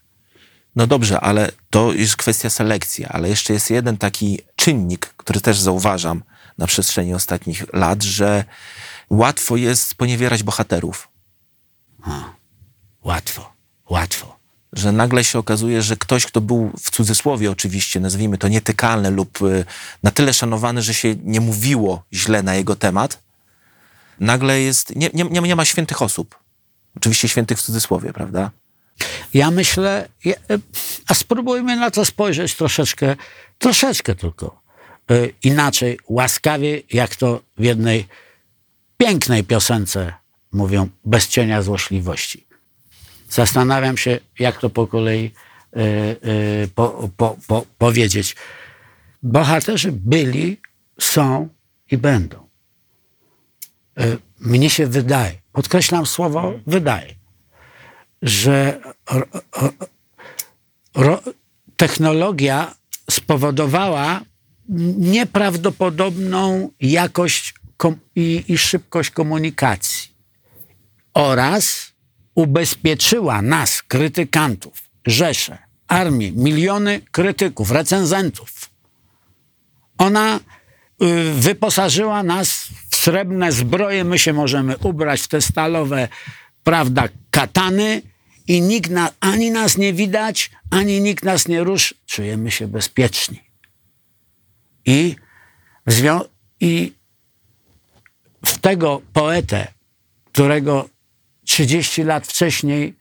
[0.76, 5.60] No dobrze, ale to jest kwestia selekcji, ale jeszcze jest jeden taki czynnik, który też
[5.60, 6.24] zauważam
[6.58, 8.46] na przestrzeni ostatnich lat, że
[9.10, 11.10] łatwo jest sponiewierać bohaterów.
[13.04, 13.54] Łatwo,
[13.90, 14.37] łatwo.
[14.74, 19.42] Że nagle się okazuje, że ktoś, kto był w cudzysłowie oczywiście, nazwijmy to nietykalny lub
[19.42, 19.66] y,
[20.04, 23.20] na tyle szanowany, że się nie mówiło źle na jego temat,
[24.20, 26.40] nagle jest, nie, nie, nie ma świętych osób.
[26.98, 28.52] Oczywiście świętych w cudzysłowie, prawda?
[29.34, 30.34] Ja myślę, e,
[31.08, 33.16] a spróbujmy na to spojrzeć troszeczkę,
[33.58, 34.62] troszeczkę tylko
[35.12, 38.08] y, inaczej, łaskawie, jak to w jednej
[38.98, 40.14] pięknej piosence
[40.52, 42.47] mówią, bez cienia złośliwości.
[43.30, 45.32] Zastanawiam się, jak to po kolei
[45.78, 45.82] y,
[46.30, 48.36] y, po, po, po, powiedzieć.
[49.24, 50.62] Bohaterzy byli,
[51.00, 51.50] są
[51.92, 52.48] i będą.
[54.00, 57.16] Y, mnie się wydaje, podkreślam słowo wydaje,
[58.22, 59.26] że ro,
[60.96, 61.22] ro,
[61.78, 62.76] technologia
[63.12, 64.22] spowodowała
[64.98, 67.54] nieprawdopodobną jakość
[68.16, 70.12] i, i szybkość komunikacji
[71.14, 71.94] oraz
[72.38, 78.70] ubezpieczyła nas, krytykantów, rzesze, armię, miliony krytyków, recenzentów.
[79.98, 80.40] Ona
[81.02, 86.08] y, wyposażyła nas w srebrne zbroje, my się możemy ubrać w te stalowe,
[86.64, 88.02] prawda, katany
[88.48, 91.96] i nikt na, ani nas nie widać, ani nikt nas nie ruszy.
[92.06, 93.44] Czujemy się bezpieczni.
[94.86, 95.16] I
[95.88, 96.20] w,
[96.60, 96.94] i
[98.46, 99.68] w tego poetę,
[100.26, 100.97] którego
[101.48, 102.94] 30 lat wcześniej,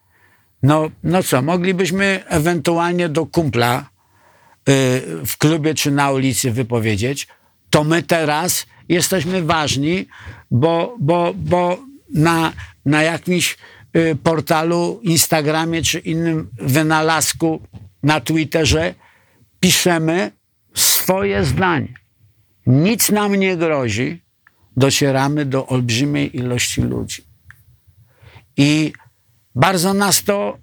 [0.62, 3.82] no, no co, moglibyśmy ewentualnie do kumpla y,
[5.26, 7.28] w klubie czy na ulicy wypowiedzieć,
[7.70, 10.06] to my teraz jesteśmy ważni,
[10.50, 11.78] bo, bo, bo
[12.14, 12.52] na,
[12.84, 13.56] na jakimś
[13.96, 17.60] y, portalu, Instagramie czy innym wynalazku
[18.02, 18.94] na Twitterze
[19.60, 20.32] piszemy
[20.74, 21.94] swoje zdanie.
[22.66, 24.22] Nic nam nie grozi,
[24.76, 27.35] docieramy do olbrzymiej ilości ludzi.
[28.56, 28.92] I
[29.54, 30.58] bardzo nas to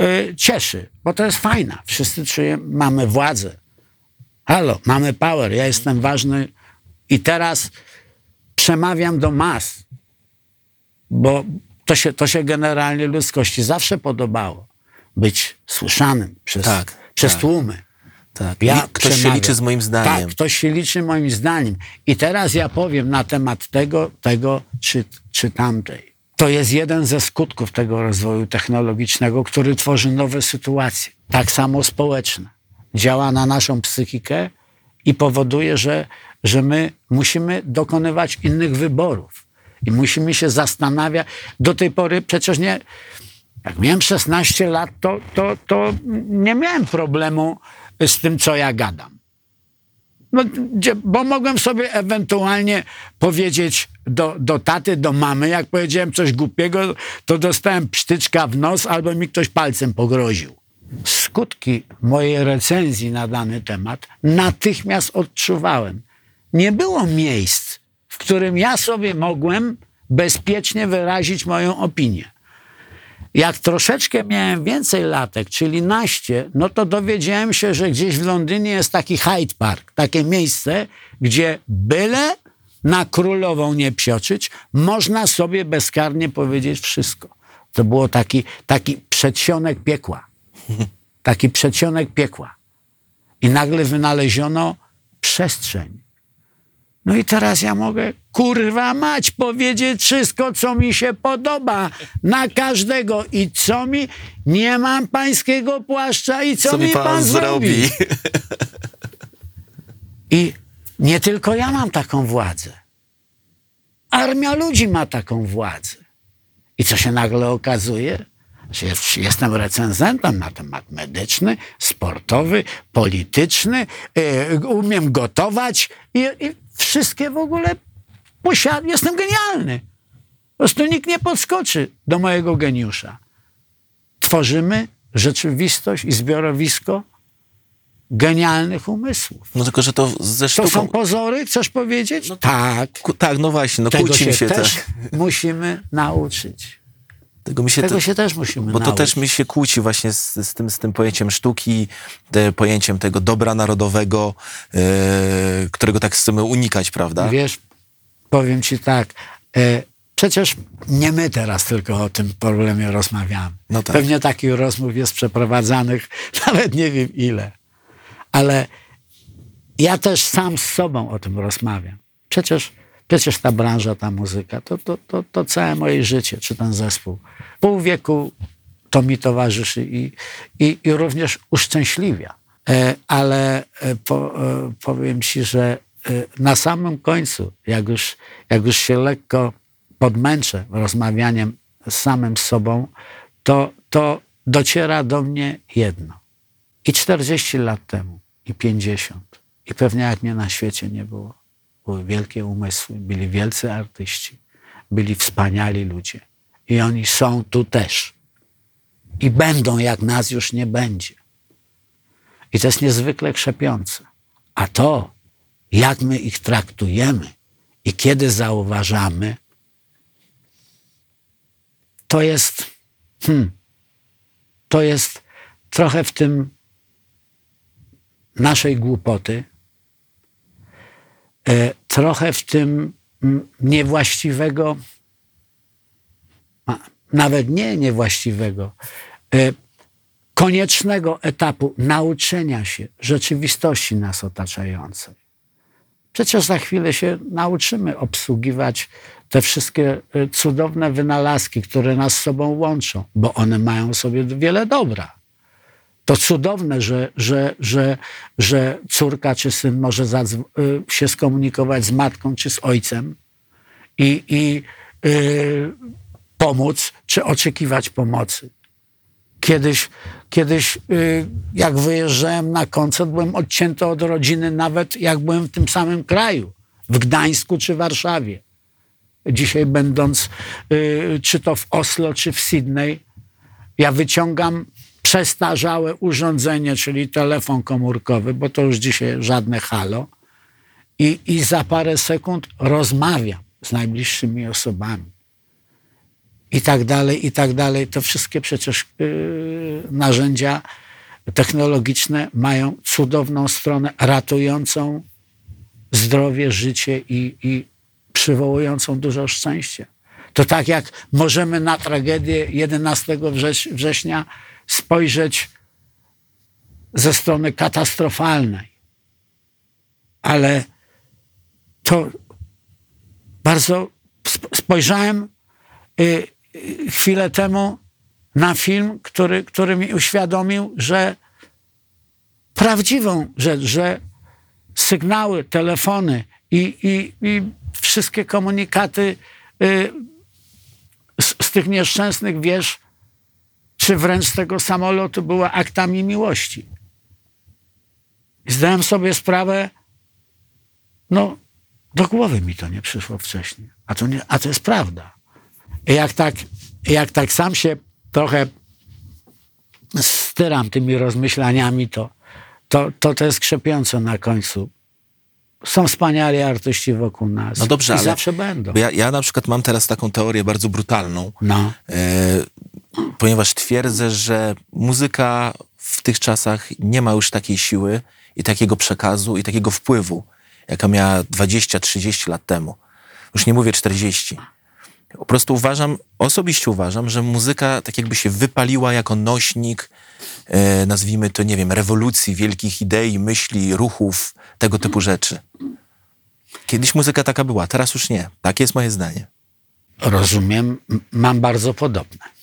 [0.00, 1.78] y, cieszy, bo to jest fajne.
[1.86, 3.56] Wszyscy czujemy, mamy władzę.
[4.44, 6.48] Halo, mamy power, ja jestem ważny
[7.10, 7.70] i teraz
[8.54, 9.84] przemawiam do mas,
[11.10, 11.44] bo
[11.84, 14.68] to się, to się generalnie ludzkości zawsze podobało.
[15.16, 17.40] Być słyszanym przez, Tak, przez tak.
[17.40, 17.82] tłumy.
[18.32, 18.62] Tak.
[18.62, 19.34] Ja ktoś się przemawiam.
[19.40, 20.24] liczy z moim zdaniem.
[20.26, 21.76] Tak, ktoś się liczy moim zdaniem.
[22.06, 26.14] I teraz ja powiem na temat tego, tego czy, czy tamtej.
[26.38, 32.48] To jest jeden ze skutków tego rozwoju technologicznego, który tworzy nowe sytuacje, tak samo społeczne.
[32.94, 34.50] Działa na naszą psychikę
[35.04, 36.06] i powoduje, że,
[36.44, 39.46] że my musimy dokonywać innych wyborów.
[39.86, 41.26] I musimy się zastanawiać.
[41.60, 42.80] Do tej pory przecież nie.
[43.64, 45.94] Jak miałem 16 lat, to, to, to
[46.28, 47.58] nie miałem problemu
[48.06, 49.17] z tym, co ja gadam.
[50.32, 50.44] No,
[51.04, 52.82] bo mogłem sobie ewentualnie
[53.18, 58.86] powiedzieć do, do taty, do mamy, jak powiedziałem coś głupiego, to dostałem psztyczka w nos
[58.86, 60.56] albo mi ktoś palcem pogroził.
[61.04, 66.02] Skutki mojej recenzji na dany temat natychmiast odczuwałem.
[66.52, 69.76] Nie było miejsc, w którym ja sobie mogłem
[70.10, 72.30] bezpiecznie wyrazić moją opinię.
[73.34, 78.70] Jak troszeczkę miałem więcej latek, czyli naście, no to dowiedziałem się, że gdzieś w Londynie
[78.70, 80.86] jest taki Hyde Park, takie miejsce,
[81.20, 82.36] gdzie byle
[82.84, 87.28] na królową nie psioczyć, można sobie bezkarnie powiedzieć wszystko.
[87.72, 90.26] To było taki, taki przedsionek piekła.
[91.22, 92.54] Taki przedsionek piekła.
[93.42, 94.76] I nagle wynaleziono
[95.20, 96.07] przestrzeń.
[97.08, 101.90] No i teraz ja mogę, kurwa mać, powiedzieć wszystko, co mi się podoba,
[102.22, 104.08] na każdego i co mi,
[104.46, 107.82] nie mam pańskiego płaszcza i co, mi pan, zrobi.
[110.30, 110.52] I
[110.98, 112.72] nie tylko ja mam taką władzę.
[114.10, 115.96] Armia ludzi ma taką władzę.
[116.78, 118.24] I co się nagle okazuje?
[119.16, 127.76] Jestem recenzentem na temat medyczny, sportowy, polityczny, yy, umiem gotować i, i wszystkie w ogóle
[128.42, 128.88] posiadam.
[128.88, 129.80] Jestem genialny.
[130.56, 133.18] Po prostu nikt nie podskoczy do mojego geniusza.
[134.20, 137.02] Tworzymy rzeczywistość i zbiorowisko
[138.10, 139.48] genialnych umysłów.
[139.54, 140.68] No tylko, że to ze To sztuką...
[140.68, 142.32] są pozory, chcesz powiedzieć?
[142.40, 142.90] tak.
[143.02, 144.86] Ku- Tak, no właśnie, no Tego kłócimy się się też tak.
[145.12, 146.77] musimy nauczyć.
[147.48, 148.96] Tego mi się Tego te- się też musimy Bo to nauczyć.
[148.96, 151.88] też mi się kłóci właśnie z, z, tym, z tym pojęciem sztuki,
[152.30, 154.34] te, pojęciem tego dobra narodowego,
[154.74, 154.78] e,
[155.70, 157.28] którego tak chcemy unikać, prawda?
[157.28, 157.58] Wiesz,
[158.30, 159.08] powiem ci tak,
[159.56, 159.82] e,
[160.14, 160.56] przecież
[160.88, 163.56] nie my teraz tylko o tym problemie rozmawiamy.
[163.70, 163.96] No tak.
[163.96, 166.08] Pewnie takich rozmów jest przeprowadzanych
[166.46, 167.52] nawet nie wiem ile.
[168.32, 168.66] Ale
[169.78, 171.98] ja też sam z sobą o tym rozmawiam.
[172.28, 172.72] Przecież,
[173.08, 177.18] przecież ta branża, ta muzyka, to, to, to, to całe moje życie, czy ten zespół.
[177.60, 178.32] Pół wieku
[178.90, 180.12] to mi towarzyszy i,
[180.58, 182.34] i, i również uszczęśliwia.
[182.68, 185.78] E, ale e, po, e, powiem ci, że
[186.38, 188.16] na samym końcu, jak już,
[188.50, 189.52] jak już się lekko
[189.98, 191.56] podmęczę rozmawianiem
[191.88, 192.86] z samym sobą,
[193.42, 196.20] to, to dociera do mnie jedno.
[196.86, 201.37] I 40 lat temu, i 50, i pewnie jak mnie na świecie nie było.
[201.88, 204.38] Były wielkie umysły, byli wielcy artyści,
[204.90, 206.20] byli wspaniali ludzie.
[206.68, 208.14] I oni są tu też.
[209.20, 211.14] I będą, jak nas już nie będzie.
[212.52, 214.04] I to jest niezwykle krzepiące.
[214.54, 215.14] A to,
[215.72, 217.32] jak my ich traktujemy
[217.84, 219.36] i kiedy zauważamy,
[222.06, 222.70] to jest,
[223.22, 223.50] hmm,
[224.68, 225.22] to jest
[225.70, 226.50] trochę w tym
[228.36, 229.44] naszej głupoty,
[231.88, 232.92] trochę w tym
[233.60, 234.76] niewłaściwego,
[237.12, 238.72] nawet nie niewłaściwego,
[239.34, 239.52] e,
[240.34, 245.14] koniecznego etapu nauczenia się rzeczywistości nas otaczającej.
[246.12, 248.88] Przecież za chwilę się nauczymy obsługiwać
[249.28, 254.66] te wszystkie e, cudowne wynalazki, które nas z sobą łączą, bo one mają sobie wiele
[254.66, 255.17] dobra.
[256.08, 257.98] To cudowne, że, że, że,
[258.38, 263.16] że córka czy syn może y, się skomunikować z matką czy z ojcem
[263.98, 264.62] i, i
[265.08, 265.72] y,
[266.38, 268.50] pomóc, czy oczekiwać pomocy.
[269.40, 269.88] Kiedyś,
[270.30, 275.68] kiedyś y, jak wyjeżdżałem na koncert, byłem odcięty od rodziny, nawet jak byłem w tym
[275.68, 276.52] samym kraju,
[276.88, 278.42] w Gdańsku czy Warszawie.
[279.26, 280.28] Dzisiaj będąc
[280.72, 283.00] y, czy to w Oslo, czy w Sydney,
[283.78, 284.66] ja wyciągam
[285.08, 290.06] przestarzałe urządzenie, czyli telefon komórkowy, bo to już dzisiaj żadne halo,
[290.98, 295.04] i, i za parę sekund rozmawiam z najbliższymi osobami.
[296.50, 297.86] I tak dalej, i tak dalej.
[297.86, 300.62] To wszystkie przecież yy, narzędzia
[301.34, 305.02] technologiczne mają cudowną stronę ratującą
[305.92, 307.64] zdrowie, życie i, i
[308.12, 309.86] przywołującą dużo szczęścia.
[310.32, 314.24] To tak jak możemy na tragedię 11 wrześ- września
[314.68, 315.50] spojrzeć
[316.94, 318.68] ze strony katastrofalnej.
[320.22, 320.64] Ale
[321.82, 322.10] to
[323.44, 323.90] bardzo
[324.34, 325.28] sp- spojrzałem
[326.00, 327.78] y, y, chwilę temu
[328.34, 331.16] na film, który, który mi uświadomił, że
[332.54, 334.00] prawdziwą rzecz, że
[334.74, 337.42] sygnały, telefony i, i, i
[337.80, 339.16] wszystkie komunikaty
[339.62, 339.92] y,
[341.20, 342.78] z, z tych nieszczęsnych wież,
[343.88, 346.66] czy wręcz tego samolotu były aktami miłości.
[348.46, 349.70] I zdałem sobie sprawę,
[351.10, 351.36] no
[351.94, 353.70] do głowy mi to nie przyszło wcześniej.
[353.86, 355.14] A to, nie, a to jest prawda.
[355.86, 356.34] I jak tak,
[356.86, 357.76] jak tak sam się
[358.12, 358.46] trochę
[360.00, 362.10] styram tymi rozmyślaniami, to
[362.68, 364.70] to, to, to jest krzepiące na końcu.
[365.64, 367.58] Są wspaniali artyści wokół nas.
[367.58, 368.72] No dobrze, I ale zawsze będą.
[368.74, 371.72] Ja, ja na przykład mam teraz taką teorię bardzo brutalną, No.
[371.88, 371.94] e,
[373.18, 378.00] ponieważ twierdzę, że muzyka w tych czasach nie ma już takiej siły
[378.36, 380.24] i takiego przekazu i takiego wpływu,
[380.68, 382.76] jaka miała 20-30 lat temu.
[383.34, 384.36] Już nie mówię 40.
[385.18, 389.90] Po prostu uważam, osobiście uważam, że muzyka tak jakby się wypaliła jako nośnik,
[390.46, 395.38] e, nazwijmy to, nie wiem, rewolucji, wielkich idei, myśli, ruchów, tego typu rzeczy.
[396.66, 398.30] Kiedyś muzyka taka była, teraz już nie.
[398.42, 399.26] Takie jest moje zdanie.
[400.00, 400.78] Rozumiem,
[401.12, 402.37] mam bardzo podobne.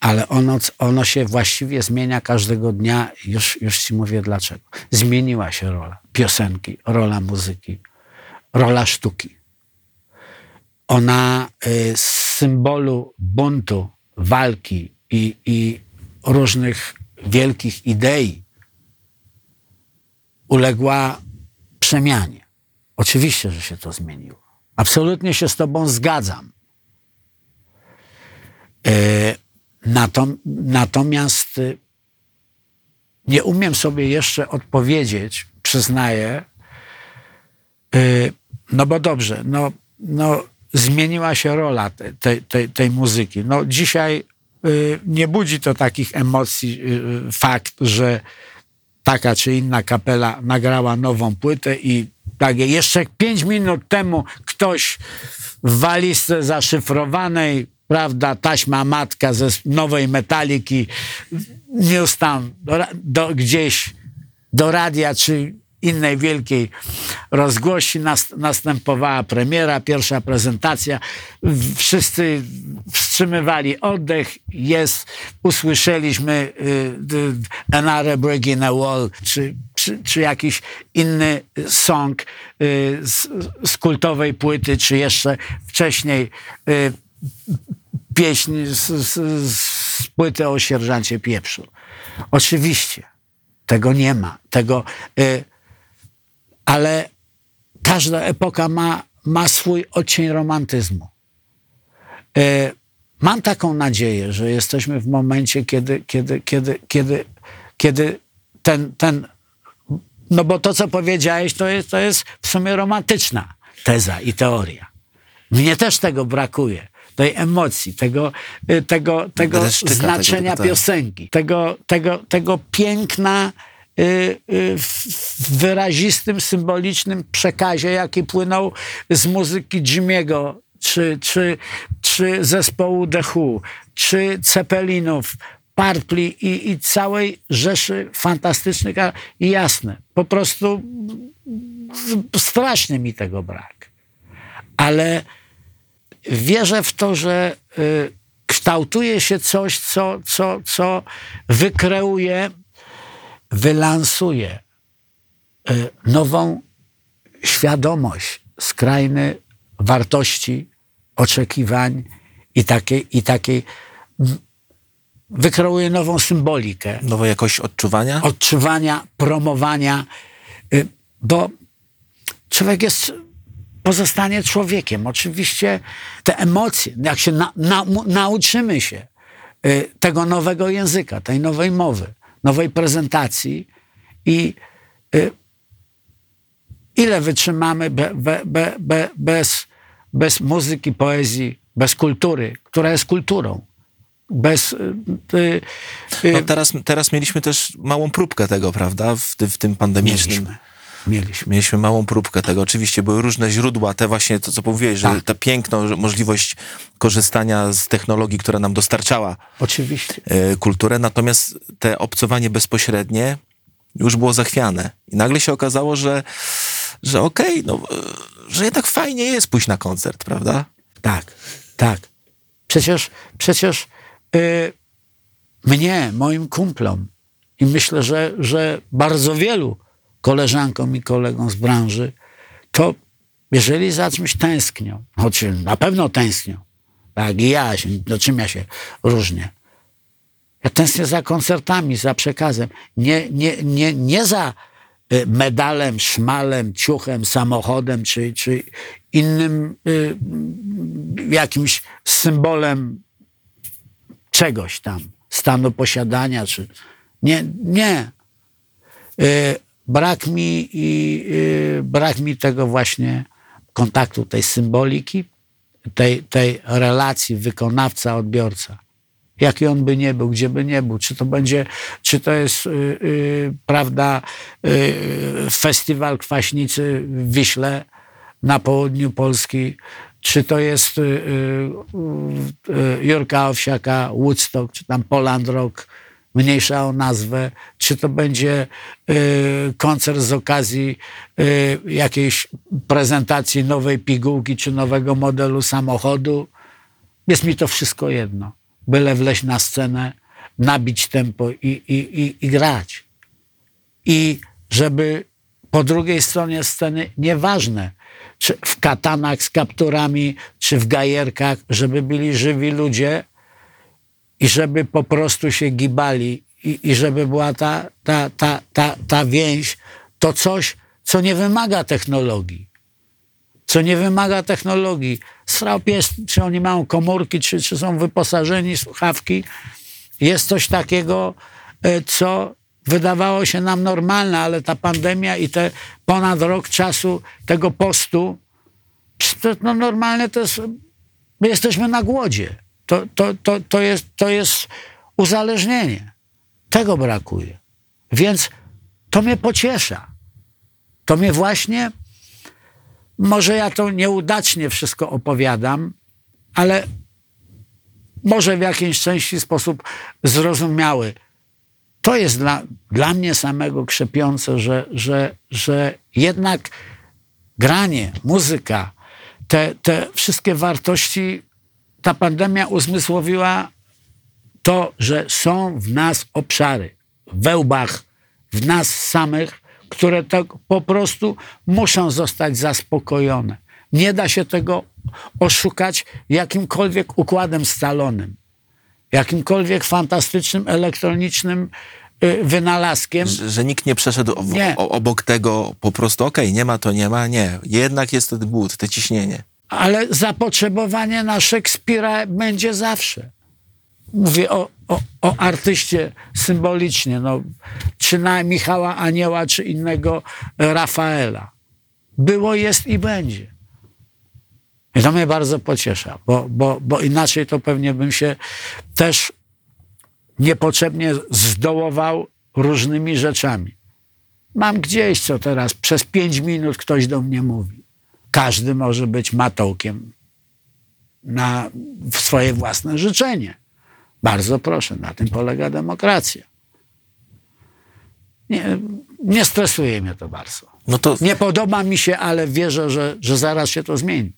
[0.00, 3.10] Ale ono, ono się właściwie zmienia każdego dnia.
[3.24, 4.60] Już, już ci mówię dlaczego.
[4.90, 7.80] Zmieniła się rola piosenki, rola muzyki,
[8.52, 9.36] rola sztuki.
[10.88, 12.04] Ona y, z
[12.38, 15.80] symbolu buntu, walki i, i
[16.26, 16.94] różnych
[17.26, 18.42] wielkich idei
[20.48, 21.20] uległa
[21.80, 22.46] przemianie.
[22.96, 24.42] Oczywiście, że się to zmieniło.
[24.76, 26.52] Absolutnie się z Tobą zgadzam.
[28.84, 29.47] Natom,
[30.44, 31.74] natomiast e,
[33.28, 36.44] nie umiem sobie jeszcze odpowiedzieć, przyznaję,
[37.94, 38.32] y,
[38.72, 43.44] no bo dobrze, no, no zmieniła się rola te, tej, tej, tej muzyki.
[43.44, 44.24] No dzisiaj
[44.66, 46.80] y, nie budzi to takich emocji
[47.28, 48.20] y, fakt, że
[49.02, 52.06] taka czy inna kapela nagrała nową płytę i
[52.38, 54.98] tak jeszcze pięć minut temu ktoś
[55.62, 60.86] w walizce zaszyfrowanej, prawda, taśma matka ze nowej metaliki
[61.74, 63.94] niósł tam do, do, gdzieś
[64.52, 66.70] do radia czy innej wielkiej
[67.30, 71.00] rozgłosi nas, następowała premiera, pierwsza prezentacja.
[71.76, 72.42] Wszyscy
[72.92, 74.38] wstrzymywali oddech.
[74.48, 75.06] Jest,
[75.42, 76.52] usłyszeliśmy
[77.72, 80.62] y, Another Break in a Wall, czy, czy, czy jakiś
[80.94, 82.22] inny song
[82.62, 83.28] y, z,
[83.64, 85.36] z kultowej płyty, czy jeszcze
[85.66, 86.30] wcześniej
[86.68, 86.92] y,
[88.18, 89.14] pieśń z, z,
[89.52, 91.66] z płyty o sierżancie pieprzu.
[92.30, 93.02] Oczywiście.
[93.66, 94.38] Tego nie ma.
[94.50, 94.84] Tego,
[95.20, 95.44] y,
[96.64, 97.08] ale
[97.82, 101.08] każda epoka ma, ma swój odcień romantyzmu.
[102.38, 102.72] Y,
[103.20, 107.24] mam taką nadzieję, że jesteśmy w momencie, kiedy, kiedy, kiedy, kiedy,
[107.76, 108.20] kiedy
[108.62, 109.28] ten, ten.
[110.30, 113.54] No bo to, co powiedziałeś, to jest, to jest w sumie romantyczna
[113.84, 114.86] teza i teoria.
[115.50, 116.88] Mnie też tego brakuje
[117.18, 118.32] tej emocji, tego,
[118.70, 123.52] y, tego, tego Dreszczyka znaczenia tego, piosenki, tego, tego, tego piękna
[123.98, 124.02] y,
[124.52, 128.72] y, w wyrazistym, symbolicznym przekazie, jaki płynął
[129.10, 131.58] z muzyki Jimmy'ego, czy, czy,
[132.00, 133.60] czy zespołu The Who,
[133.94, 135.34] czy Ceppelinów,
[135.74, 138.96] Parpli i, i całej rzeszy fantastycznych,
[139.40, 140.82] i jasne, po prostu
[142.36, 143.90] strasznie mi tego brak.
[144.76, 145.24] Ale
[146.24, 148.12] wierzę w to, że y,
[148.46, 151.02] kształtuje się coś, co, co, co
[151.48, 152.50] wykreuje,
[153.50, 154.58] wylansuje
[155.70, 156.62] y, nową
[157.44, 159.36] świadomość, skrajny
[159.78, 160.70] wartości,
[161.16, 162.04] oczekiwań
[162.54, 163.62] i takiej, i takiej
[165.30, 168.22] wykreuje nową symbolikę Nowa jakość odczuwania?
[168.22, 170.06] odczuwania, promowania,
[170.74, 170.86] y,
[171.22, 171.50] bo
[172.48, 173.12] człowiek jest,
[173.88, 175.06] pozostanie człowiekiem.
[175.06, 175.80] Oczywiście
[176.24, 179.06] te emocje, jak się na, na, nauczymy się
[179.66, 182.06] y, tego nowego języka, tej nowej mowy,
[182.44, 183.68] nowej prezentacji
[184.26, 184.54] i
[185.14, 185.30] y,
[186.96, 189.66] ile wytrzymamy be, be, be, be, bez,
[190.12, 193.60] bez muzyki, poezji, bez kultury, która jest kulturą.
[194.30, 195.60] Bez, y,
[196.32, 199.16] No teraz, teraz mieliśmy też małą próbkę tego, prawda?
[199.16, 200.44] W, w tym pandemicznym.
[200.44, 200.67] mieliśmy.
[201.08, 201.50] Mieliśmy.
[201.50, 202.60] Mieliśmy małą próbkę tego.
[202.62, 205.22] Oczywiście były różne źródła, te właśnie, to co mówiłeś, że Tak.
[205.24, 206.56] ta piękna że możliwość
[206.98, 210.14] korzystania z technologii, która nam dostarczała Oczywiście.
[210.24, 213.36] e, kulturę, natomiast te obcowanie bezpośrednie
[213.94, 214.90] już było zachwiane.
[215.08, 216.22] I nagle się okazało, że,
[217.02, 217.78] że okej, no, e,
[218.48, 220.64] że jednak fajnie jest pójść na koncert, prawda?
[221.00, 221.32] Tak,
[221.76, 222.00] tak.
[222.68, 223.86] Przecież, przecież
[224.36, 224.72] y,
[225.64, 227.06] mnie, moim kumplom
[227.60, 229.76] i myślę, że, że bardzo wielu
[230.20, 232.12] koleżankom i kolegom z branży,
[232.70, 232.94] to
[233.52, 236.56] jeżeli za czymś tęsknią, choć na pewno tęsknią,
[237.14, 238.64] tak i ja, się, do czym ja się
[239.02, 239.48] różnię.
[240.64, 242.68] Ja tęsknię za koncertami, za przekazem.
[242.96, 244.54] Nie, nie, nie, nie za
[245.12, 248.62] y, medalem, szmalem, ciuchem, samochodem czy, czy
[249.12, 250.18] innym y,
[251.30, 253.02] jakimś symbolem
[254.30, 255.00] czegoś tam,
[255.30, 256.68] stanu posiadania, czy
[257.22, 258.10] nie, nie.
[259.20, 261.24] Y, brak mi i
[261.78, 263.24] y, brak mi tego właśnie
[263.72, 265.24] kontaktu, tej symboliki,
[265.94, 268.76] tej, tej relacji wykonawca-odbiorca.
[269.40, 271.66] Jaki on by nie był, gdzie by nie był, czy to będzie,
[272.02, 274.22] czy to jest, y, y, prawda,
[275.50, 277.84] festiwal kwaśnicy w Wiśle
[278.42, 279.76] na południu Polski,
[280.20, 281.00] czy to jest
[283.00, 285.86] Jurka Owsiaka, Woodstock, czy tam Poland Rock,
[286.34, 288.66] mniejsza o nazwę, czy to będzie
[289.10, 290.98] y, koncert z okazji
[291.40, 292.48] y, jakiejś
[292.86, 296.48] prezentacji nowej pigułki, czy nowego modelu samochodu.
[297.26, 298.52] Jest mi to wszystko jedno.
[298.86, 300.12] Byle wleźć na scenę,
[300.58, 303.04] nabić tempo i, i, i, i grać.
[304.06, 305.24] I żeby
[305.70, 307.90] po drugiej stronie sceny, nieważne,
[308.38, 313.24] czy w katanach z kapturami, czy w gajerkach, żeby byli żywi ludzie
[314.40, 319.24] i żeby po prostu się gibali i, i żeby była ta, ta, ta, ta, ta
[319.24, 319.78] więź,
[320.18, 322.68] to coś, co nie wymaga technologii.
[323.66, 325.18] Co nie wymaga technologii.
[325.46, 329.44] Srał pies, czy oni mają komórki, czy, czy są wyposażeni słuchawki.
[330.20, 331.34] Jest coś takiego,
[331.82, 332.54] e, co
[332.86, 335.70] wydawało się nam normalne, ale ta pandemia i te
[336.04, 338.38] ponad rok czasu tego postu,
[339.40, 340.60] to, no normalne to jest,
[341.40, 342.56] my jesteśmy na głodzie.
[342.88, 344.68] To, to, to, to, jest, to jest
[345.16, 346.12] uzależnienie.
[346.70, 347.58] Tego brakuje.
[348.12, 348.50] Więc
[349.10, 350.06] to mnie pociesza.
[351.04, 351.90] To mnie właśnie,
[353.18, 355.92] może ja to nieudacznie wszystko opowiadam,
[356.54, 356.86] ale
[358.24, 359.82] może w jakiejś części sposób
[360.24, 361.14] zrozumiały.
[362.00, 366.70] To jest dla, dla mnie samego krzepiące, że, że, że jednak
[367.58, 368.92] granie, muzyka,
[369.48, 371.42] te, te wszystkie wartości,
[372.02, 373.68] ta pandemia uzmysłowiła
[374.62, 376.96] to, że są w nas obszary,
[377.32, 378.02] we łbach,
[378.52, 381.36] w nas samych, które tak po prostu
[381.66, 383.56] muszą zostać zaspokojone.
[383.92, 384.82] Nie da się tego
[385.40, 388.36] oszukać jakimkolwiek układem scalonym,
[389.12, 391.70] jakimkolwiek fantastycznym elektronicznym
[392.24, 393.28] y, wynalazkiem.
[393.28, 394.74] Że, że nikt nie przeszedł Nie.
[394.76, 397.58] obok tego po prostu, okej, nie ma to, nie ma, nie.
[397.62, 399.42] Jednak jest ten głód, te ciśnienie.
[399.68, 403.30] Ale zapotrzebowanie na Szekspira będzie zawsze.
[404.12, 407.42] Mówię o, o, o artyście symbolicznie, no,
[407.98, 410.22] czy na Michała Anioła, czy innego
[410.58, 411.50] Rafaela.
[412.18, 413.54] Było, jest i będzie.
[414.94, 418.36] I to mnie bardzo pociesza, bo, bo, bo inaczej to pewnie bym się
[418.94, 419.32] też
[420.38, 423.76] niepotrzebnie zdołował różnymi rzeczami.
[424.54, 427.77] Mam gdzieś, co teraz przez pięć minut ktoś do mnie mówi.
[428.38, 430.12] Każdy może być matołkiem
[431.22, 431.70] na
[432.10, 433.54] swoje własne życzenie.
[434.22, 436.42] Bardzo proszę, na tym polega demokracja.
[438.50, 438.78] Nie,
[439.24, 440.66] nie stresuje mnie to bardzo.
[440.86, 444.32] No to, Nie podoba mi się, ale wierzę, że, że zaraz się to zmieni.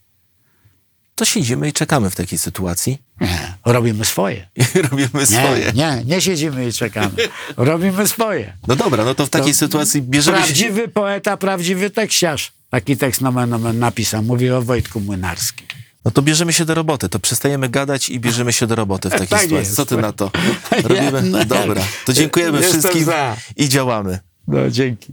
[1.14, 4.48] to siedzimy i czekamy w takiej sytuacji Nie, robimy swoje.
[4.90, 5.72] robimy Nie, swoje.
[5.74, 7.10] nie, nie siedzimy i czekamy.
[7.56, 8.52] Robimy swoje.
[8.68, 10.44] No dobra, no to w takiej To sytuacji bierzemy się...
[10.44, 12.52] Prawdziwy poeta, prawdziwy tekściarz.
[12.70, 14.22] Taki tekst nomen omen napisał.
[14.22, 15.66] Mówi o Wojtku Młynarskim.
[16.04, 19.12] No to bierzemy się do roboty, to przestajemy gadać i bierzemy się do roboty w
[19.12, 19.66] takiej Tak sytuacji.
[19.66, 19.76] jest.
[19.76, 20.30] Co ty na to?
[20.82, 21.04] Robimy?
[21.22, 21.46] Jednak.
[21.48, 23.36] Dobra, to dziękujemy Jestem wszystkim za.
[23.56, 24.18] i działamy.
[24.48, 25.12] No, dzięki.